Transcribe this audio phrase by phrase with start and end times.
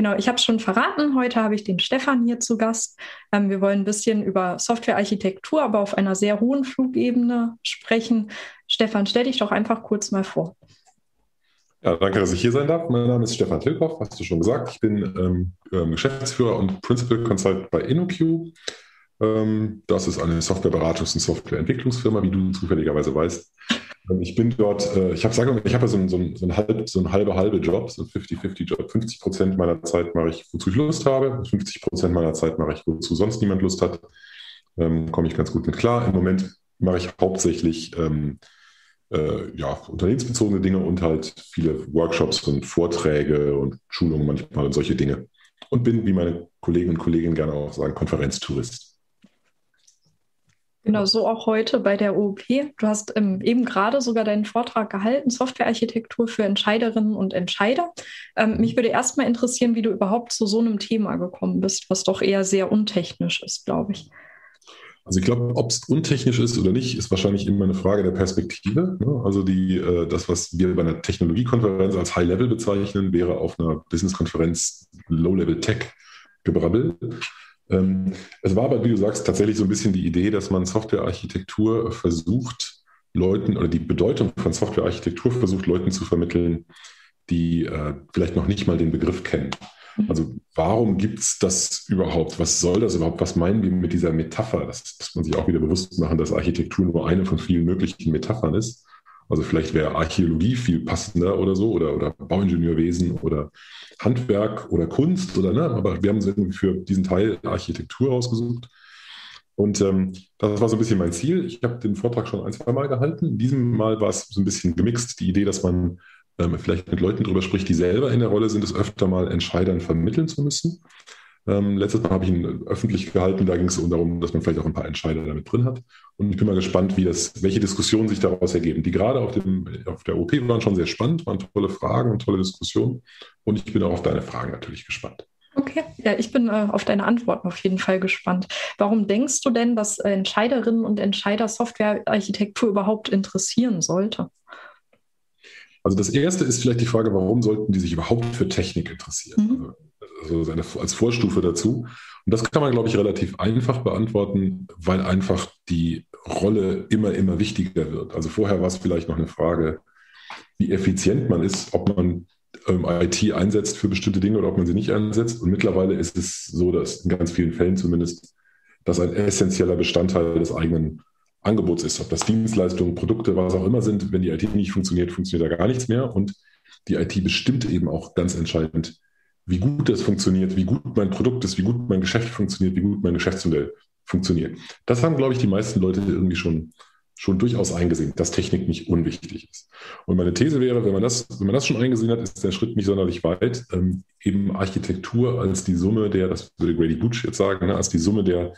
[0.00, 1.14] Genau, ich habe es schon verraten.
[1.14, 2.98] Heute habe ich den Stefan hier zu Gast.
[3.32, 8.30] Ähm, wir wollen ein bisschen über Softwarearchitektur, aber auf einer sehr hohen Flugebene sprechen.
[8.66, 10.56] Stefan, stell dich doch einfach kurz mal vor.
[11.82, 12.88] Ja, danke, dass ich hier sein darf.
[12.88, 14.70] Mein Name ist Stefan Tilkoff, hast du schon gesagt.
[14.70, 18.54] Ich bin ähm, ähm Geschäftsführer und Principal Consultant bei InnoQ.
[19.20, 23.52] Ähm, das ist eine Softwareberatungs- und Softwareentwicklungsfirma, wie du zufälligerweise weißt.
[24.10, 26.88] Ähm, ich bin dort, äh, ich habe sagen, ich habe so, so, so, einen halb,
[26.88, 28.90] so einen halbe halbe Job, so ein 50-50-Job.
[28.90, 32.72] 50 Prozent meiner Zeit mache ich, wozu ich Lust habe, 50 Prozent meiner Zeit mache
[32.72, 34.00] ich, wozu sonst niemand Lust hat.
[34.78, 36.06] Ähm, Komme ich ganz gut mit klar.
[36.06, 38.38] Im Moment mache ich hauptsächlich ähm,
[39.12, 44.94] äh, ja, unternehmensbezogene Dinge und halt viele Workshops und Vorträge und Schulungen manchmal und solche
[44.94, 45.26] Dinge.
[45.68, 48.89] Und bin, wie meine Kollegen und Kolleginnen gerne auch sagen, Konferenztourist.
[50.82, 52.42] Genau, so auch heute bei der OOP.
[52.48, 57.92] Du hast ähm, eben gerade sogar deinen Vortrag gehalten, Softwarearchitektur für Entscheiderinnen und Entscheider.
[58.34, 62.02] Ähm, mich würde erstmal interessieren, wie du überhaupt zu so einem Thema gekommen bist, was
[62.02, 64.10] doch eher sehr untechnisch ist, glaube ich.
[65.04, 68.12] Also ich glaube, ob es untechnisch ist oder nicht, ist wahrscheinlich immer eine Frage der
[68.12, 68.96] Perspektive.
[69.00, 69.22] Ne?
[69.24, 73.82] Also die, äh, das, was wir bei einer Technologiekonferenz als High-Level bezeichnen, wäre auf einer
[73.90, 76.96] Business-Konferenz Low-Level-Tech-Gebrabbel.
[77.70, 80.66] Ähm, es war aber, wie du sagst, tatsächlich so ein bisschen die Idee, dass man
[80.66, 82.80] Softwarearchitektur versucht,
[83.12, 86.66] Leuten oder die Bedeutung von Softwarearchitektur versucht, Leuten zu vermitteln,
[87.28, 89.50] die äh, vielleicht noch nicht mal den Begriff kennen.
[89.96, 90.06] Mhm.
[90.08, 92.38] Also warum gibt es das überhaupt?
[92.38, 93.20] Was soll das überhaupt?
[93.20, 94.66] Was meinen wir mit dieser Metapher?
[94.66, 98.12] Das muss man sich auch wieder bewusst machen, dass Architektur nur eine von vielen möglichen
[98.12, 98.86] Metaphern ist.
[99.30, 103.52] Also vielleicht wäre Archäologie viel passender oder so oder, oder Bauingenieurwesen oder
[104.00, 108.68] Handwerk oder Kunst oder ne, aber wir haben uns irgendwie für diesen Teil Architektur ausgesucht.
[109.54, 111.44] Und ähm, das war so ein bisschen mein Ziel.
[111.44, 113.38] Ich habe den Vortrag schon ein, zwei Mal gehalten.
[113.38, 116.00] Diesem Mal war es so ein bisschen gemixt, die Idee, dass man
[116.38, 119.30] ähm, vielleicht mit Leuten drüber spricht, die selber in der Rolle sind, es öfter mal
[119.30, 120.80] Entscheidern vermitteln zu müssen.
[121.50, 124.60] Ähm, letztes Mal habe ich ihn öffentlich gehalten, da ging es darum, dass man vielleicht
[124.60, 125.82] auch ein paar Entscheider damit drin hat.
[126.16, 128.84] Und ich bin mal gespannt, wie das, welche Diskussionen sich daraus ergeben.
[128.84, 132.22] Die gerade auf, dem, auf der OP waren schon sehr spannend, waren tolle Fragen und
[132.22, 133.02] tolle Diskussionen.
[133.42, 135.26] Und ich bin auch auf deine Fragen natürlich gespannt.
[135.56, 138.46] Okay, ja, ich bin äh, auf deine Antworten auf jeden Fall gespannt.
[138.78, 144.30] Warum denkst du denn, dass äh, Entscheiderinnen und Entscheider Softwarearchitektur überhaupt interessieren sollte?
[145.82, 149.42] Also das erste ist vielleicht die Frage, warum sollten die sich überhaupt für Technik interessieren?
[149.42, 149.50] Mhm.
[149.50, 149.89] Also
[150.22, 151.86] also seine, als Vorstufe dazu.
[152.26, 157.38] Und das kann man, glaube ich, relativ einfach beantworten, weil einfach die Rolle immer, immer
[157.38, 158.14] wichtiger wird.
[158.14, 159.80] Also vorher war es vielleicht noch eine Frage,
[160.58, 162.26] wie effizient man ist, ob man
[162.68, 165.40] ähm, IT einsetzt für bestimmte Dinge oder ob man sie nicht einsetzt.
[165.40, 168.34] Und mittlerweile ist es so, dass in ganz vielen Fällen zumindest
[168.84, 171.02] das ein essentieller Bestandteil des eigenen
[171.42, 172.00] Angebots ist.
[172.00, 175.56] Ob das Dienstleistungen, Produkte, was auch immer sind, wenn die IT nicht funktioniert, funktioniert da
[175.56, 176.14] gar nichts mehr.
[176.14, 176.34] Und
[176.88, 179.00] die IT bestimmt eben auch ganz entscheidend,
[179.46, 182.82] wie gut das funktioniert, wie gut mein Produkt ist, wie gut mein Geschäft funktioniert, wie
[182.82, 183.74] gut mein Geschäftsmodell
[184.04, 184.58] funktioniert.
[184.86, 186.72] Das haben, glaube ich, die meisten Leute irgendwie schon,
[187.16, 189.70] schon durchaus eingesehen, dass Technik nicht unwichtig ist.
[190.06, 192.52] Und meine These wäre, wenn man das, wenn man das schon eingesehen hat, ist der
[192.52, 197.24] Schritt nicht sonderlich weit, ähm, eben Architektur als die Summe der, das würde Grady Butch
[197.24, 198.54] jetzt sagen, ne, als die Summe der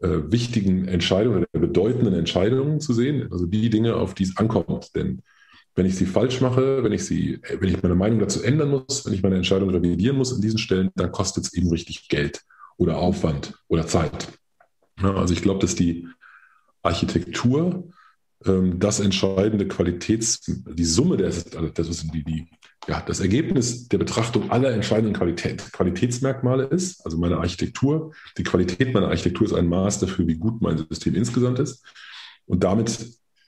[0.00, 4.94] äh, wichtigen Entscheidungen, der bedeutenden Entscheidungen zu sehen, also die Dinge, auf die es ankommt.
[4.94, 5.22] Denn
[5.78, 9.06] wenn ich sie falsch mache, wenn ich sie, wenn ich meine Meinung dazu ändern muss,
[9.06, 12.42] wenn ich meine Entscheidung revidieren muss an diesen Stellen, dann kostet es eben richtig Geld
[12.78, 14.26] oder Aufwand oder Zeit.
[15.00, 16.08] Ja, also ich glaube, dass die
[16.82, 17.84] Architektur
[18.44, 22.48] ähm, das entscheidende Qualitäts, die Summe der, also das ist die, die,
[22.88, 28.92] ja, das Ergebnis der Betrachtung aller entscheidenden Qualität, Qualitätsmerkmale ist, also meine Architektur, die Qualität
[28.92, 31.84] meiner Architektur ist ein Maß dafür, wie gut mein System insgesamt ist.
[32.46, 32.98] Und damit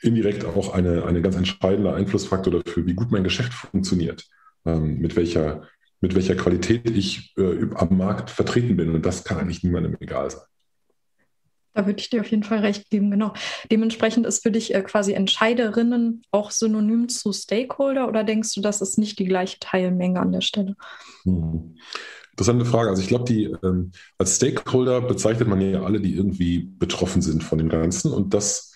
[0.01, 4.27] indirekt auch eine, eine ganz entscheidender Einflussfaktor dafür, wie gut mein Geschäft funktioniert,
[4.65, 5.69] ähm, mit, welcher,
[6.01, 8.95] mit welcher Qualität ich äh, am Markt vertreten bin.
[8.95, 10.43] Und das kann eigentlich niemandem egal sein.
[11.73, 13.33] Da würde ich dir auf jeden Fall recht geben, genau.
[13.71, 18.81] Dementsprechend ist für dich äh, quasi Entscheiderinnen auch synonym zu Stakeholder oder denkst du, das
[18.81, 20.75] ist nicht die gleiche Teilmenge an der Stelle?
[21.23, 21.77] Hm.
[22.33, 22.91] Interessante Frage.
[22.91, 27.45] Also ich glaube, die ähm, als Stakeholder bezeichnet man ja alle, die irgendwie betroffen sind
[27.45, 28.13] von dem Ganzen.
[28.13, 28.70] Und das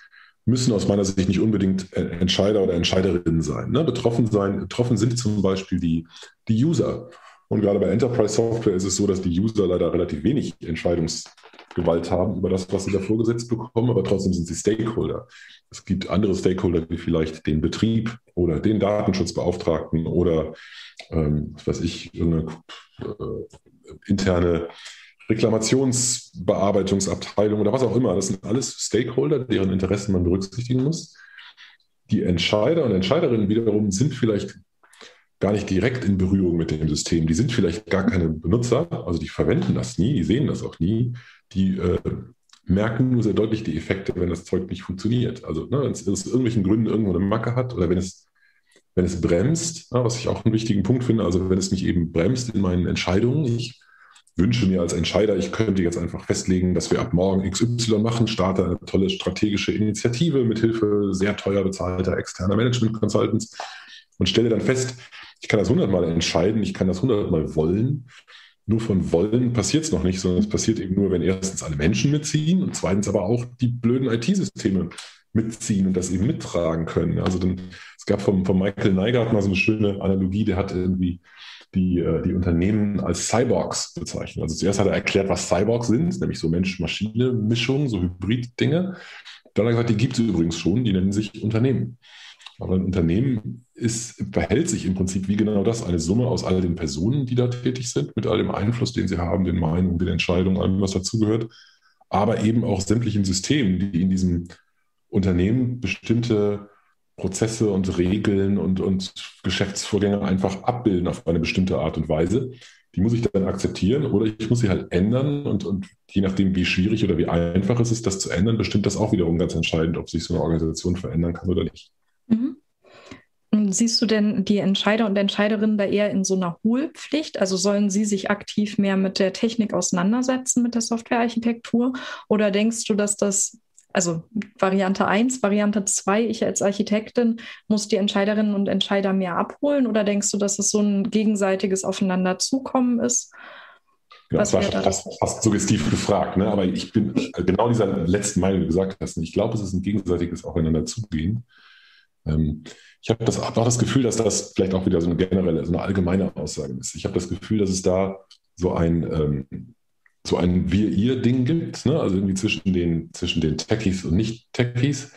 [0.46, 3.70] müssen aus meiner Sicht nicht unbedingt Entscheider oder Entscheiderinnen sein.
[3.70, 3.85] Ne?
[3.85, 6.06] Betroffen sein, betroffen sind zum Beispiel die,
[6.49, 7.11] die User.
[7.49, 12.11] Und gerade bei Enterprise Software ist es so, dass die User leider relativ wenig Entscheidungsgewalt
[12.11, 15.29] haben über das, was sie da vorgesetzt bekommen, aber trotzdem sind sie Stakeholder.
[15.70, 20.55] Es gibt andere Stakeholder wie vielleicht den Betrieb oder den Datenschutzbeauftragten oder,
[21.11, 22.47] ähm, was weiß ich, eine
[23.00, 24.69] äh, interne
[25.29, 28.15] Reklamationsbearbeitungsabteilung oder was auch immer.
[28.15, 31.17] Das sind alles Stakeholder, deren Interessen man berücksichtigen muss.
[32.11, 34.59] Die Entscheider und Entscheiderinnen wiederum sind vielleicht
[35.41, 37.26] gar nicht direkt in Berührung mit dem System.
[37.26, 40.79] Die sind vielleicht gar keine Benutzer, also die verwenden das nie, die sehen das auch
[40.79, 41.15] nie.
[41.53, 41.99] Die äh,
[42.67, 45.44] merken nur sehr deutlich die Effekte, wenn das Zeug nicht funktioniert.
[45.44, 48.29] Also ne, wenn es aus irgendwelchen Gründen irgendwo eine Macke hat oder wenn es,
[48.94, 51.85] wenn es bremst, ja, was ich auch einen wichtigen Punkt finde, also wenn es mich
[51.85, 53.81] eben bremst in meinen Entscheidungen, ich
[54.37, 58.27] wünsche mir als Entscheider, ich könnte jetzt einfach festlegen, dass wir ab morgen XY machen,
[58.27, 63.57] starte eine tolle strategische Initiative mit Hilfe sehr teuer bezahlter externer Management Consultants
[64.19, 64.97] und stelle dann fest,
[65.41, 68.09] ich kann das hundertmal entscheiden, ich kann das hundertmal wollen.
[68.67, 71.77] Nur von Wollen passiert es noch nicht, sondern es passiert eben nur, wenn erstens alle
[71.77, 74.89] Menschen mitziehen und zweitens aber auch die blöden IT-Systeme
[75.35, 77.19] mitziehen und das eben mittragen können.
[77.19, 77.61] Also dann,
[77.99, 81.21] es gab vom, vom Michael Neigert mal so eine schöne Analogie, der hat irgendwie
[81.75, 84.43] die, äh, die Unternehmen als Cyborgs bezeichnet.
[84.43, 88.97] Also zuerst hat er erklärt, was Cyborgs sind, nämlich so Mensch-Maschine-Mischungen, so Hybrid-Dinge.
[89.55, 91.99] Dann hat er gesagt, die gibt es übrigens schon, die nennen sich Unternehmen.
[92.59, 96.61] Aber ein Unternehmen ist, verhält sich im Prinzip wie genau das, eine Summe aus all
[96.61, 99.99] den Personen, die da tätig sind, mit all dem Einfluss, den sie haben, den Meinungen,
[99.99, 101.49] den Entscheidungen, allem, was dazugehört,
[102.09, 104.47] aber eben auch sämtlichen Systemen, die in diesem
[105.09, 106.71] Unternehmen bestimmte
[107.16, 112.52] Prozesse und Regeln und, und Geschäftsvorgänge einfach abbilden auf eine bestimmte Art und Weise.
[112.94, 116.55] Die muss ich dann akzeptieren oder ich muss sie halt ändern und, und je nachdem,
[116.55, 119.55] wie schwierig oder wie einfach es ist, das zu ändern, bestimmt das auch wiederum ganz
[119.55, 121.90] entscheidend, ob sich so eine Organisation verändern kann oder nicht.
[122.28, 122.56] Mhm.
[123.69, 127.38] Siehst du denn die Entscheider und Entscheiderinnen da eher in so einer Hohlpflicht?
[127.40, 131.93] Also sollen sie sich aktiv mehr mit der Technik auseinandersetzen, mit der Softwarearchitektur?
[132.28, 133.58] Oder denkst du, dass das,
[133.94, 134.25] also
[134.58, 139.87] Variante 1, Variante 2, ich als Architektin muss die Entscheiderinnen und Entscheider mehr abholen?
[139.87, 143.32] Oder denkst du, dass es so ein gegenseitiges Aufeinanderzukommen ist?
[144.32, 146.49] Ja, das war fast, fast suggestiv gefragt, ne?
[146.49, 147.14] aber ich bin
[147.46, 149.17] genau dieser letzten Meinung, die du gesagt hast.
[149.19, 151.44] Ich glaube, es ist ein gegenseitiges Aufeinanderzugehen.
[152.26, 152.64] Ähm,
[153.00, 155.64] ich habe das, hab auch das Gefühl, dass das vielleicht auch wieder so eine generelle,
[155.64, 156.97] so eine allgemeine Aussage ist.
[156.97, 158.19] Ich habe das Gefühl, dass es da
[158.56, 159.75] so ein, ähm,
[160.26, 162.00] so ein Wir-Ihr-Ding gibt, ne?
[162.00, 165.12] also irgendwie zwischen den, zwischen den Techies und Nicht-Techies,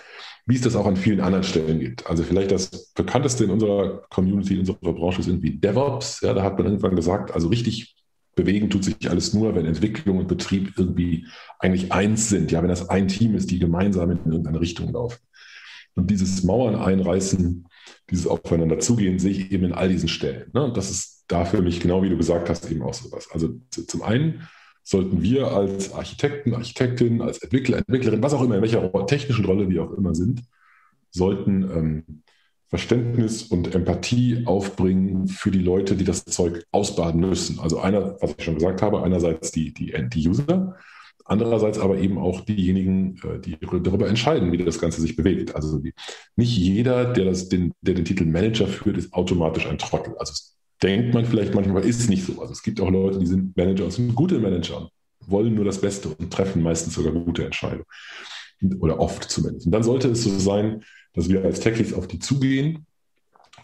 [0.45, 2.07] wie es das auch an vielen anderen Stellen gibt.
[2.07, 6.21] Also vielleicht das bekannteste in unserer Community, in unserer Branche ist irgendwie DevOps.
[6.21, 7.95] Ja, da hat man irgendwann gesagt, also richtig
[8.35, 11.25] bewegen tut sich alles nur, wenn Entwicklung und Betrieb irgendwie
[11.59, 12.51] eigentlich eins sind.
[12.51, 15.17] Ja, wenn das ein Team ist, die gemeinsam in irgendeine Richtung laufen.
[15.95, 17.65] Und dieses Mauern einreißen,
[18.11, 20.49] dieses Aufeinander zugehen, sehe ich eben in all diesen Stellen.
[20.53, 20.63] Ne?
[20.63, 23.27] Und das ist da für mich, genau wie du gesagt hast, eben auch sowas.
[23.31, 24.47] Also zum einen
[24.87, 29.67] sollten wir als Architekten, Architektin, als Entwickler, Entwicklerin, was auch immer, in welcher technischen Rolle
[29.67, 30.43] wir auch immer sind,
[31.11, 32.23] sollten ähm,
[32.69, 37.59] Verständnis und Empathie aufbringen für die Leute, die das Zeug ausbaden müssen.
[37.59, 40.77] Also einer, was ich schon gesagt habe, einerseits die, die, die User,
[41.29, 45.55] Andererseits aber eben auch diejenigen, äh, die darüber entscheiden, wie das Ganze sich bewegt.
[45.55, 45.81] Also
[46.37, 50.15] nicht jeder, der, das, den, der den Titel Manager führt, ist automatisch ein Trottel.
[50.17, 50.33] Also
[50.83, 52.39] denkt man vielleicht manchmal, ist nicht so.
[52.41, 54.89] Also es gibt auch Leute, die sind Manager und sind gute Manager
[55.27, 57.85] wollen nur das Beste und treffen meistens sogar gute Entscheidungen.
[58.79, 59.67] Oder oft zumindest.
[59.67, 62.87] Und dann sollte es so sein, dass wir als Techies auf die zugehen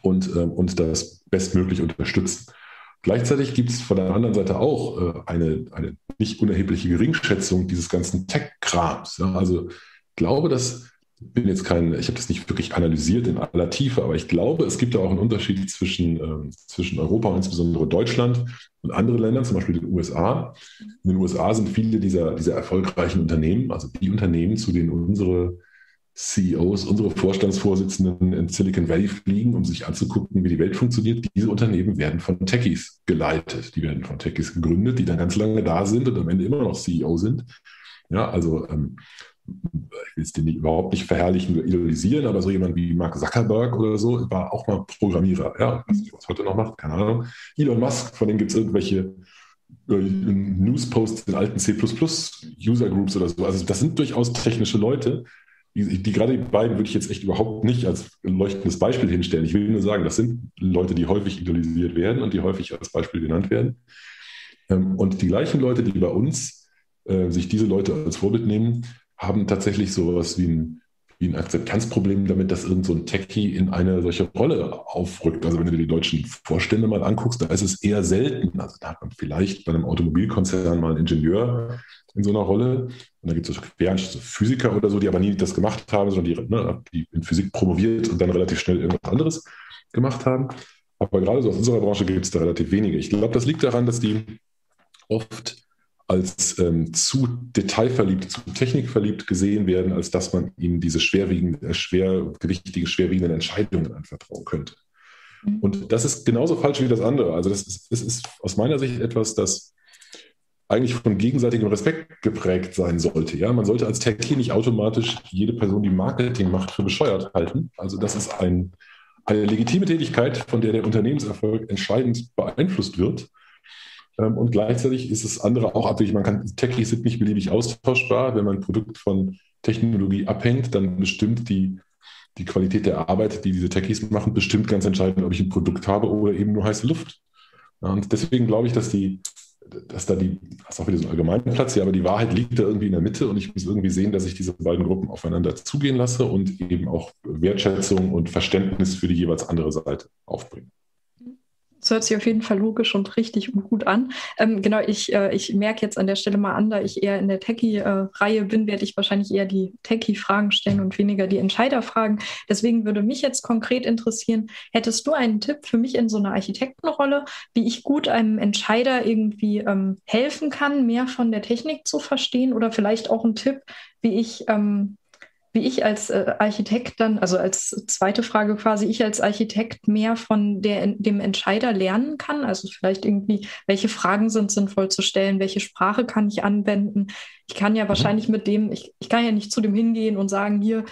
[0.02, 2.52] und, äh, und das bestmöglich unterstützen.
[3.02, 7.90] Gleichzeitig gibt es von der anderen Seite auch äh, eine, eine nicht unerhebliche Geringschätzung dieses
[7.90, 9.18] ganzen Tech-Krams.
[9.18, 9.34] Ja?
[9.34, 10.92] Also ich glaube, dass
[11.32, 14.66] bin jetzt kein, ich habe das nicht wirklich analysiert in aller Tiefe, aber ich glaube,
[14.66, 18.46] es gibt da auch einen Unterschied zwischen, äh, zwischen Europa insbesondere Deutschland
[18.82, 20.54] und anderen Ländern, zum Beispiel den USA.
[21.04, 25.58] In den USA sind viele dieser, dieser erfolgreichen Unternehmen, also die Unternehmen, zu denen unsere
[26.16, 31.26] CEOs, unsere Vorstandsvorsitzenden in Silicon Valley fliegen, um sich anzugucken, wie die Welt funktioniert.
[31.36, 33.76] Diese Unternehmen werden von Techies geleitet.
[33.76, 36.62] Die werden von Techies gegründet, die dann ganz lange da sind und am Ende immer
[36.62, 37.44] noch CEO sind.
[38.10, 38.98] Ja, also ähm,
[39.48, 43.78] ich will es den überhaupt nicht verherrlichen oder idolisieren, aber so jemand wie Mark Zuckerberg
[43.78, 45.54] oder so war auch mal Programmierer.
[45.60, 47.26] Ja, was heute noch macht, keine Ahnung.
[47.58, 49.14] Elon Musk, von dem gibt es irgendwelche
[49.90, 51.76] äh, Newsposts in alten C++
[52.68, 53.46] User Groups oder so.
[53.46, 55.26] Also das sind durchaus technische Leute,
[55.76, 59.46] die, die, gerade die beiden würde ich jetzt echt überhaupt nicht als leuchtendes Beispiel hinstellen.
[59.46, 62.92] Ich will nur sagen, das sind Leute, die häufig idolisiert werden und die häufig als
[62.92, 63.78] Beispiel genannt werden.
[64.70, 66.70] Ähm, und die gleichen Leute, die bei uns
[67.06, 68.86] äh, sich diese Leute als Vorbild nehmen,
[69.26, 70.82] haben tatsächlich sowas wie ein,
[71.20, 75.46] wie ein Akzeptanzproblem damit, dass irgend so ein Techie in eine solche Rolle aufrückt.
[75.46, 78.60] Also wenn du dir die deutschen Vorstände mal anguckst, da ist es eher selten.
[78.60, 81.80] Also da hat man vielleicht bei einem Automobilkonzern mal einen Ingenieur
[82.16, 82.86] in so einer Rolle.
[82.86, 83.62] Und da gibt es so
[84.20, 87.52] Physiker oder so, die aber nie das gemacht haben, sondern die, ne, die in Physik
[87.52, 89.44] promoviert und dann relativ schnell irgendwas anderes
[89.92, 90.50] gemacht haben.
[91.00, 92.98] Aber gerade so aus unserer Branche gibt es da relativ wenige.
[92.98, 94.26] Ich glaube, das liegt daran, dass die
[95.08, 95.63] oft
[96.14, 101.74] als ähm, zu detailverliebt, zu technikverliebt gesehen werden, als dass man ihnen diese schwerwiegenden, äh,
[101.74, 104.76] schwergewichtigen, schwerwiegenden Entscheidungen anvertrauen könnte.
[105.44, 105.60] Mhm.
[105.60, 107.34] Und das ist genauso falsch wie das andere.
[107.34, 109.74] Also das ist, das ist aus meiner Sicht etwas, das
[110.68, 113.36] eigentlich von gegenseitigem Respekt geprägt sein sollte.
[113.38, 117.72] Ja, man sollte als Techie nicht automatisch jede Person, die Marketing macht, für bescheuert halten.
[117.78, 118.72] Also das ist ein,
[119.26, 123.30] eine legitime Tätigkeit, von der der Unternehmenserfolg entscheidend beeinflusst wird.
[124.20, 126.14] Ähm, und gleichzeitig ist es andere auch abhängig.
[126.14, 128.36] Man kann, Techies sind nicht beliebig austauschbar.
[128.36, 131.80] Wenn man ein Produkt von Technologie abhängt, dann bestimmt die,
[132.38, 135.88] die Qualität der Arbeit, die diese Techies machen, bestimmt ganz entscheidend, ob ich ein Produkt
[135.88, 137.20] habe oder eben nur heiße Luft.
[137.80, 139.20] Und deswegen glaube ich, dass die,
[139.88, 142.58] dass da die, das ist auch wieder so ein Allgemeinplatz hier, aber die Wahrheit liegt
[142.58, 145.10] da irgendwie in der Mitte und ich muss irgendwie sehen, dass ich diese beiden Gruppen
[145.10, 150.68] aufeinander zugehen lasse und eben auch Wertschätzung und Verständnis für die jeweils andere Seite aufbringe.
[151.84, 154.14] Das hört sich auf jeden Fall logisch und richtig und gut an.
[154.38, 157.20] Ähm, genau, ich, äh, ich merke jetzt an der Stelle mal an, da ich eher
[157.20, 161.40] in der Techie-Reihe äh, bin, werde ich wahrscheinlich eher die Techie-Fragen stellen und weniger die
[161.40, 162.20] Entscheiderfragen.
[162.48, 166.32] Deswegen würde mich jetzt konkret interessieren, hättest du einen Tipp für mich in so einer
[166.32, 172.00] Architektenrolle, wie ich gut einem Entscheider irgendwie ähm, helfen kann, mehr von der Technik zu
[172.00, 173.60] verstehen oder vielleicht auch einen Tipp,
[174.02, 174.98] wie ich ähm,
[175.54, 180.16] wie ich als äh, Architekt dann, also als zweite Frage quasi, ich als Architekt mehr
[180.16, 182.44] von der, dem Entscheider lernen kann.
[182.44, 187.08] Also vielleicht irgendwie, welche Fragen sind sinnvoll zu stellen, welche Sprache kann ich anwenden.
[187.48, 187.90] Ich kann ja mhm.
[187.90, 190.86] wahrscheinlich mit dem, ich, ich kann ja nicht zu dem hingehen und sagen, hier,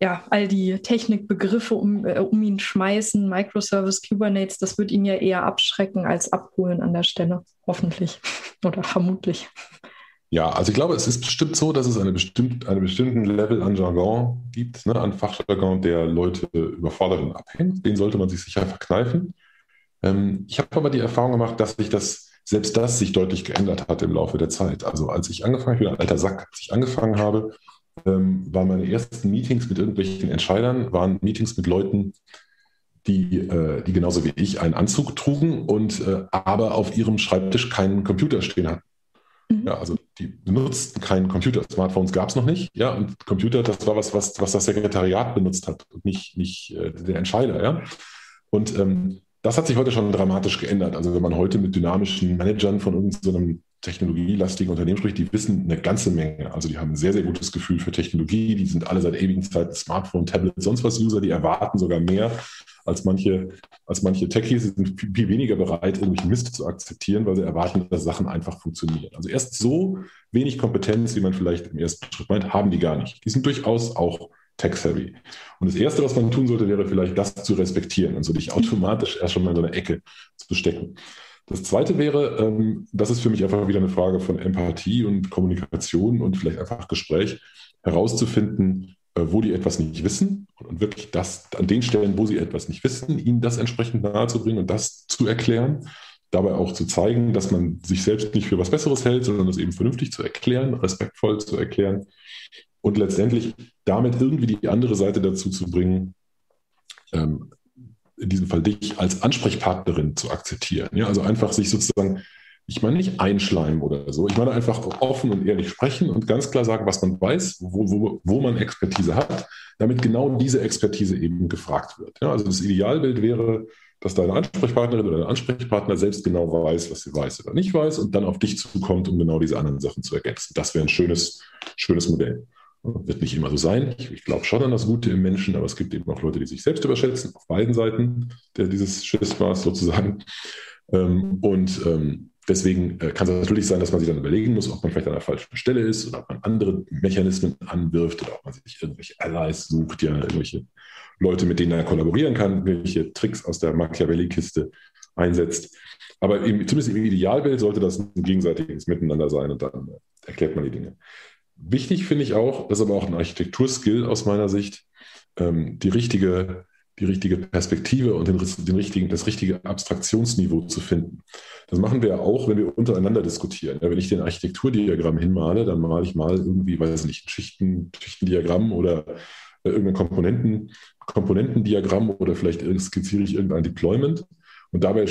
[0.00, 5.14] ja, all die Technikbegriffe um, äh, um ihn schmeißen, Microservice, Kubernetes, das wird ihn ja
[5.14, 8.20] eher abschrecken als abholen an der Stelle, hoffentlich
[8.64, 9.48] oder vermutlich.
[10.32, 13.62] Ja, also ich glaube, es ist bestimmt so, dass es eine bestimmt, einen bestimmten Level
[13.62, 17.84] an Jargon gibt, ne, an Fachjargon, der Leute überfordert und abhängt.
[17.84, 19.34] Den sollte man sich sicher verkneifen.
[20.02, 23.88] Ähm, ich habe aber die Erfahrung gemacht, dass sich das, selbst das sich deutlich geändert
[23.88, 24.84] hat im Laufe der Zeit.
[24.84, 27.52] Also als ich angefangen habe, ich bin ein alter Sack, als ich angefangen habe,
[28.06, 32.12] ähm, waren meine ersten Meetings mit irgendwelchen Entscheidern, waren Meetings mit Leuten,
[33.06, 37.70] die, äh, die genauso wie ich einen Anzug trugen und äh, aber auf ihrem Schreibtisch
[37.70, 38.82] keinen Computer stehen hatten.
[39.50, 39.66] Mhm.
[39.66, 41.62] Ja, also die benutzten keinen Computer.
[41.70, 42.70] Smartphones gab es noch nicht.
[42.74, 46.74] Ja, und Computer, das war was, was, was das Sekretariat benutzt hat und nicht, nicht
[46.76, 47.62] äh, der Entscheider.
[47.62, 47.82] Ja.
[48.50, 50.94] Und ähm, das hat sich heute schon dramatisch geändert.
[50.96, 55.64] Also wenn man heute mit dynamischen Managern von irgendeinem so technologielastigen Unternehmen spricht, die wissen
[55.64, 56.52] eine ganze Menge.
[56.52, 58.54] Also die haben ein sehr, sehr gutes Gefühl für Technologie.
[58.54, 61.20] Die sind alle seit ewigen Zeiten Smartphone, Tablet, sonst was User.
[61.20, 62.30] Die erwarten sogar mehr
[62.84, 63.48] als manche,
[63.86, 64.64] als manche Techies.
[64.64, 68.60] Sie sind viel, weniger bereit, irgendwelchen Mist zu akzeptieren, weil sie erwarten, dass Sachen einfach
[68.60, 69.14] funktionieren.
[69.14, 69.98] Also erst so
[70.30, 73.24] wenig Kompetenz, wie man vielleicht im ersten Schritt meint, haben die gar nicht.
[73.24, 75.14] Die sind durchaus auch tech-savvy.
[75.58, 78.52] Und das Erste, was man tun sollte, wäre vielleicht das zu respektieren und so dich
[78.52, 80.02] automatisch erst schon mal in so eine Ecke
[80.36, 80.96] zu stecken.
[81.50, 85.30] Das Zweite wäre, ähm, das ist für mich einfach wieder eine Frage von Empathie und
[85.30, 87.40] Kommunikation und vielleicht einfach Gespräch,
[87.82, 92.38] herauszufinden, äh, wo die etwas nicht wissen und wirklich das an den Stellen, wo sie
[92.38, 95.88] etwas nicht wissen, ihnen das entsprechend nahezubringen und das zu erklären.
[96.30, 99.58] Dabei auch zu zeigen, dass man sich selbst nicht für was Besseres hält, sondern das
[99.58, 102.06] eben vernünftig zu erklären, respektvoll zu erklären
[102.80, 103.54] und letztendlich
[103.84, 106.14] damit irgendwie die andere Seite dazu zu bringen,
[107.12, 107.50] ähm,
[108.20, 110.90] in diesem Fall dich als Ansprechpartnerin zu akzeptieren.
[110.92, 112.22] Ja, also einfach sich sozusagen,
[112.66, 116.50] ich meine nicht einschleimen oder so, ich meine einfach offen und ehrlich sprechen und ganz
[116.50, 119.48] klar sagen, was man weiß, wo, wo, wo man Expertise hat,
[119.78, 122.18] damit genau diese Expertise eben gefragt wird.
[122.20, 123.66] Ja, also das Idealbild wäre,
[124.00, 127.98] dass deine Ansprechpartnerin oder dein Ansprechpartner selbst genau weiß, was sie weiß oder nicht weiß
[127.98, 130.54] und dann auf dich zukommt, um genau diese anderen Sachen zu ergänzen.
[130.54, 131.42] Das wäre ein schönes,
[131.76, 132.46] schönes Modell.
[132.82, 133.94] Wird nicht immer so sein.
[133.98, 136.38] Ich, ich glaube schon an das Gute im Menschen, aber es gibt eben auch Leute,
[136.38, 140.24] die sich selbst überschätzen, auf beiden Seiten der, dieses Schiffsmaß sozusagen.
[140.92, 144.70] Ähm, und ähm, deswegen äh, kann es natürlich sein, dass man sich dann überlegen muss,
[144.70, 148.34] ob man vielleicht an der falschen Stelle ist oder ob man andere Mechanismen anwirft oder
[148.34, 150.64] ob man sich irgendwelche Allies sucht, ja, irgendwelche
[151.18, 154.70] Leute, mit denen er kollaborieren kann, welche Tricks aus der Machiavelli-Kiste
[155.16, 155.76] einsetzt.
[156.20, 160.54] Aber im, zumindest im Idealbild sollte das ein gegenseitiges Miteinander sein und dann äh, erklärt
[160.54, 160.96] man die Dinge.
[161.62, 164.84] Wichtig finde ich auch, das ist aber auch ein Architekturskill aus meiner Sicht,
[165.36, 166.64] ähm, die richtige,
[166.98, 171.20] die richtige Perspektive und den, den richtigen, das richtige Abstraktionsniveau zu finden.
[171.68, 173.78] Das machen wir ja auch, wenn wir untereinander diskutieren.
[173.80, 177.28] Ja, wenn ich den Architekturdiagramm hinmale, dann male ich mal irgendwie, weiß ich nicht, ein
[177.28, 179.06] Schichten, Schichtendiagramm oder
[179.64, 184.24] äh, irgendein Komponenten, Komponentendiagramm oder vielleicht skizziere ich irgendein Deployment.
[184.72, 185.06] Und dabei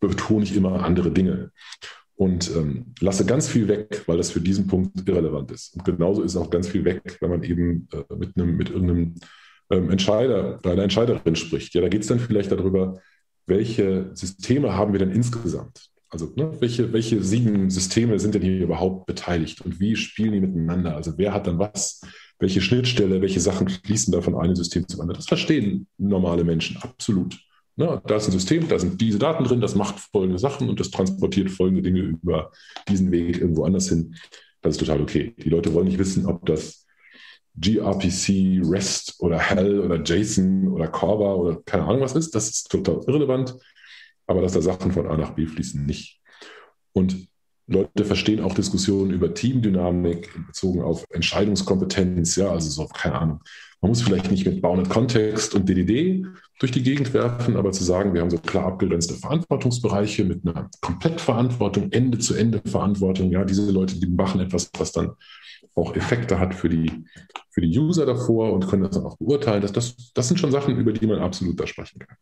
[0.00, 1.52] betone ich immer andere Dinge
[2.16, 5.74] und ähm, lasse ganz viel weg, weil das für diesen Punkt irrelevant ist.
[5.74, 9.14] Und genauso ist auch ganz viel weg, wenn man eben äh, mit, einem, mit irgendeinem
[9.70, 11.74] ähm, Entscheider oder einer Entscheiderin spricht.
[11.74, 13.00] Ja, da geht es dann vielleicht darüber,
[13.46, 15.90] welche Systeme haben wir denn insgesamt?
[16.08, 20.40] Also ne, welche, welche sieben Systeme sind denn hier überhaupt beteiligt und wie spielen die
[20.40, 20.96] miteinander?
[20.96, 22.00] Also wer hat dann was?
[22.38, 25.18] Welche Schnittstelle, welche Sachen fließen da von einem System zum anderen?
[25.18, 27.38] Das verstehen normale Menschen absolut.
[27.78, 30.80] Ne, da ist ein System, da sind diese Daten drin, das macht folgende Sachen und
[30.80, 32.50] das transportiert folgende Dinge über
[32.88, 34.14] diesen Weg irgendwo anders hin.
[34.62, 35.34] Das ist total okay.
[35.38, 36.86] Die Leute wollen nicht wissen, ob das
[37.60, 42.34] gRPC, REST oder HEL oder JSON oder Corba oder keine Ahnung was ist.
[42.34, 43.56] Das ist total irrelevant.
[44.26, 46.20] Aber dass da Sachen von A nach B fließen, nicht.
[46.92, 47.28] Und
[47.66, 53.40] Leute verstehen auch Diskussionen über Teamdynamik bezogen auf Entscheidungskompetenz, ja, also so, keine Ahnung.
[53.80, 56.26] Man muss vielleicht nicht mit Bounded Kontext und DDD
[56.58, 60.70] durch die Gegend werfen, aber zu sagen, wir haben so klar abgegrenzte Verantwortungsbereiche mit einer
[60.80, 65.12] Komplettverantwortung, Ende-zu-Ende-Verantwortung, ja, diese Leute, die machen etwas, was dann
[65.74, 66.90] auch Effekte hat für die,
[67.50, 69.60] für die User davor und können das dann auch beurteilen.
[69.60, 72.16] Das, das, das sind schon Sachen, über die man absolut da sprechen kann.